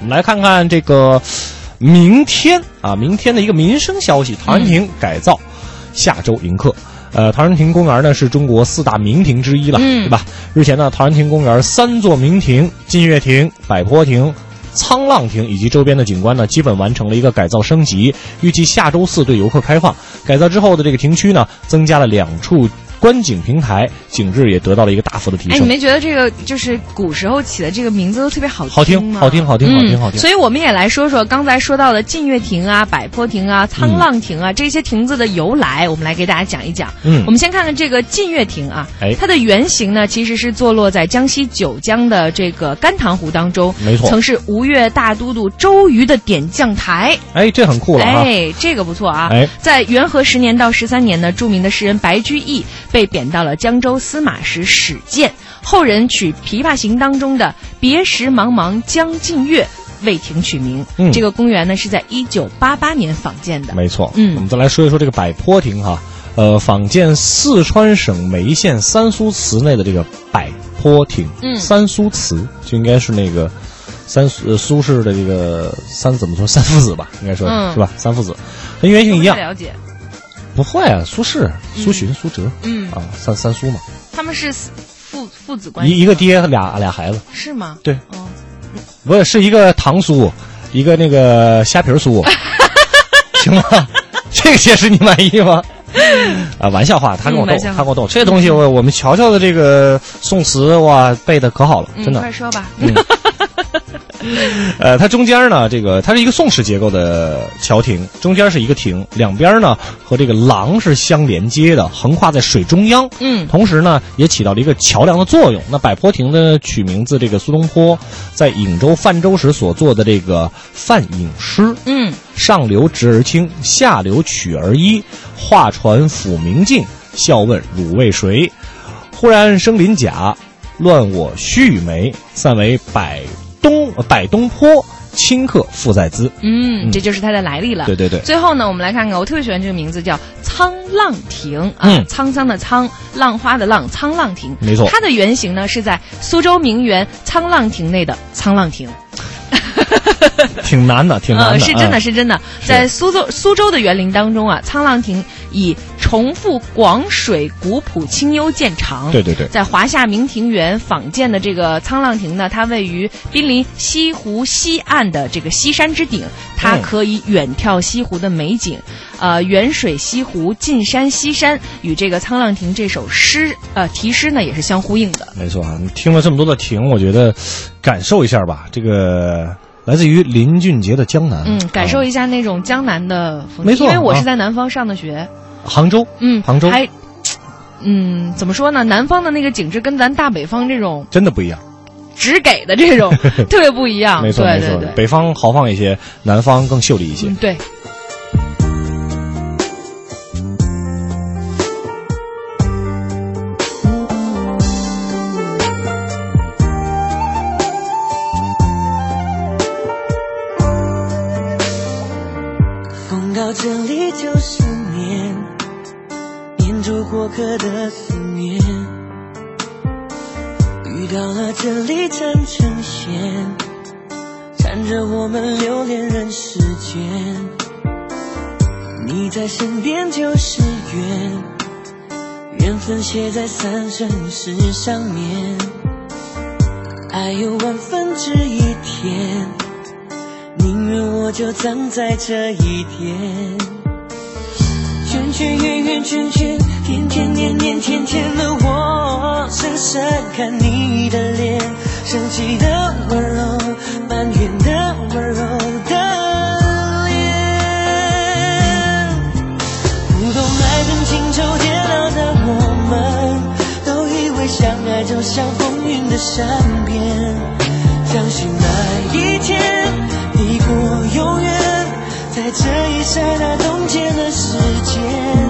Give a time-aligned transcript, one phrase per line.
[0.00, 1.20] 我们来看看这个
[1.78, 5.38] 明天啊，明天的一个民生消息：陶然亭改造，
[5.92, 6.74] 下周迎客。
[7.12, 10.24] 呃，陶然亭公园呢是中国四大名亭之一了，嗯对吧？
[10.54, 14.34] 日前呢，陶然亭公园三座名亭——劲月亭、百坡亭。
[14.72, 19.94] 沧浪亭以及周边的景观呢，基本完成了一个改造升级，预计下周四对游客开放。
[20.24, 22.68] 改造之后的这个亭区呢，增加了两处
[23.00, 25.68] 观景平台，景致也得到了一个大幅的提升哎，升你。
[25.68, 29.20] 没觉得这个就是古时候起的这个名字都特别好好听，吗？
[29.20, 30.20] 好听，好听，好听，嗯好听。
[30.20, 36.92] 所以我们也来说说刚才说到的劲月亭啊、百坡亭啊、沧浪亭啊、这些亭子的由来，我们来给大家讲一讲。
[37.02, 47.16] 嗯我们先看看这个劲月亭啊，哎它的原型呢其实是坐落在江西九江的这个甘棠湖当中，没错曾是吴越大都督周瑜的点将台。
[47.32, 48.22] 哎，这很酷了啊！
[48.24, 49.28] 哎，这个不错啊！
[49.32, 59.66] 哎在元和十年到十三年呢，著名的诗人白居易被贬到了江州司马时史建，后人取《琵琶行》当中的“别时茫茫江浸月”
[60.02, 60.84] 为亭取名。
[60.96, 63.74] 嗯这个公园呢是在一九八八年仿建的。
[63.74, 66.02] 没错，嗯我们再来说一说这个百坡亭哈，
[66.36, 73.50] 呃，仿建四川省眉县三苏祠内的这个百坡亭，嗯三苏祠就应该是那个
[74.06, 77.90] 三苏呃苏轼的这个三怎么说三父子吧，应该说是、嗯是吧？
[77.96, 78.34] 三父子
[78.80, 79.74] 跟原型一样了解。
[80.54, 83.78] 不会啊，苏轼、苏洵、苏辙嗯，啊，三三苏嘛，
[84.12, 87.78] 他们是父父子关系，一一个爹俩俩孩子，是吗？
[87.82, 88.26] 对，哦，
[89.04, 90.30] 不是是一个糖酥，
[90.72, 92.24] 一个那个虾皮儿酥，
[93.42, 93.62] 行吗？
[94.32, 95.62] 这个解释你满意吗？
[96.58, 98.06] 啊，玩笑话，他跟我逗，他跟我逗。
[98.06, 102.30] 这东西我我们乔乔的这个宋词哇背的可好了，嗯，真的快。
[102.30, 102.66] 说吧。
[104.22, 113.08] 嗯 呃，它中间呢，这个它是一个宋式结构的桥亭，中间是一个亭，两边呢和这个廊是相连接的，横跨在水中央。
[113.20, 115.62] 嗯同时呢，也起到了一个桥梁的作用。
[115.70, 117.98] 那百坡亭呢，取名字这个苏东坡
[118.34, 125.02] 在颍州泛舟时所做的这个泛影诗，嗯上流直而清，下流曲而一，
[125.36, 126.84] 画船抚明镜，
[127.14, 128.50] 笑问汝为谁？
[129.14, 130.34] 忽然生鳞甲，
[130.78, 133.20] 乱我须臾眉，散为百
[134.02, 134.84] 百东坡，
[135.14, 136.30] 顷刻复在兹。
[136.40, 137.86] 嗯，嗯这就是它的来历了。
[137.86, 144.56] 对对对，最后呢，我们来看看，我特别喜欢这个名字，叫沧浪亭啊，嗯沧桑的沧，浪花的浪，沧浪亭。
[144.60, 148.88] 没错它的原型呢是在苏州名园沧浪亭内的沧浪亭。
[150.64, 155.76] 挺难的，挺难的，呃，是真的嗯是真的，在苏州苏州的园林当中啊，沧浪亭以
[156.10, 159.12] 重复广水古朴清幽见长。
[159.12, 166.24] 对对对，在华夏明庭园仿建的这个沧浪亭呢，它位于濒临西湖西岸的这个西山之顶，
[166.56, 168.76] 它嗯可以远眺西湖的美景。
[169.20, 175.28] 呃，远水西湖，近山西山，与这个沧浪亭这首诗呃题诗呢也是相呼应的。
[175.36, 175.78] 没错啊。
[175.80, 177.32] 你听了这么多的亭，我觉得
[177.80, 179.54] 感受一下吧，这个
[179.84, 185.28] 来自于林俊杰的《江南》，嗯，感受啊一下那种江南的风没错因为我是啊在南方上的学。
[185.64, 186.88] 杭州，嗯，杭州还，
[187.82, 188.84] 嗯，怎么说呢？
[188.84, 191.58] 南方的那个景致跟咱大北方这种真的不一样。
[192.16, 193.10] 只给的这种
[193.48, 194.20] 特别不一样。
[194.22, 197.28] 没错没错北方豪放一些，南方更秀丽一些。
[197.28, 197.56] 嗯，对。
[217.04, 218.60] 过客的思念。
[220.86, 223.56] 雨到了这里缠成线，
[224.58, 227.00] 缠着我们留恋人世间。
[229.06, 230.62] 你在身边就是
[230.94, 231.32] 缘，
[232.58, 235.58] 缘分写在三生石上面。
[237.10, 239.48] 爱有万分之一甜。
[240.58, 243.58] 宁愿我就葬在这一天。
[245.08, 246.59] 圈圈圆圆圈圈，
[247.78, 250.02] 天天的我，深深
[250.34, 251.60] 看你的脸，
[252.06, 253.58] 生气的温柔，
[254.08, 255.44] 埋怨的温柔
[255.84, 255.94] 的
[257.06, 257.14] 脸。
[260.08, 262.48] 不懂爱恨情仇煎熬的我
[262.88, 262.92] 们，
[263.84, 266.46] 都以为相爱就像风云的善
[266.86, 267.36] 变，
[268.06, 268.64] 相信那
[269.14, 269.60] 一天
[270.32, 270.66] 抵过
[271.14, 271.52] 永远，
[272.34, 275.49] 在这一刹那冻结了时间。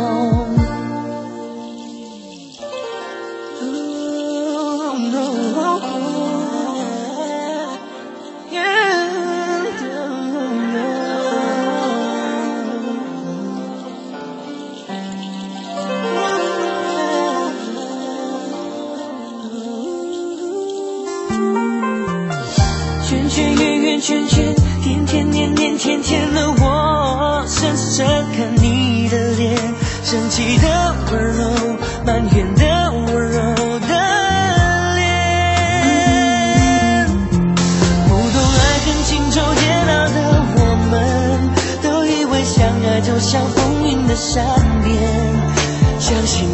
[23.33, 28.05] 圈圆圆圈圈，天天年年天天的我，深深
[28.35, 29.55] 看你的脸，
[30.03, 31.49] 生气的温柔，
[32.05, 33.87] 埋怨的温柔的
[34.97, 35.07] 脸。
[38.09, 40.15] 不懂爱恨情仇煎熬的
[40.57, 40.59] 我
[40.91, 40.93] 们，
[41.81, 44.43] 都以为相爱就像风云的善
[44.83, 44.91] 变，
[46.01, 46.53] 相信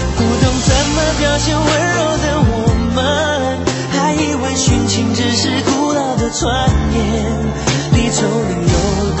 [0.63, 2.53] 怎么表现温柔的我
[2.93, 2.97] 们，
[3.91, 6.99] 还以为殉情只是古老的传言。
[7.93, 9.17] 离愁能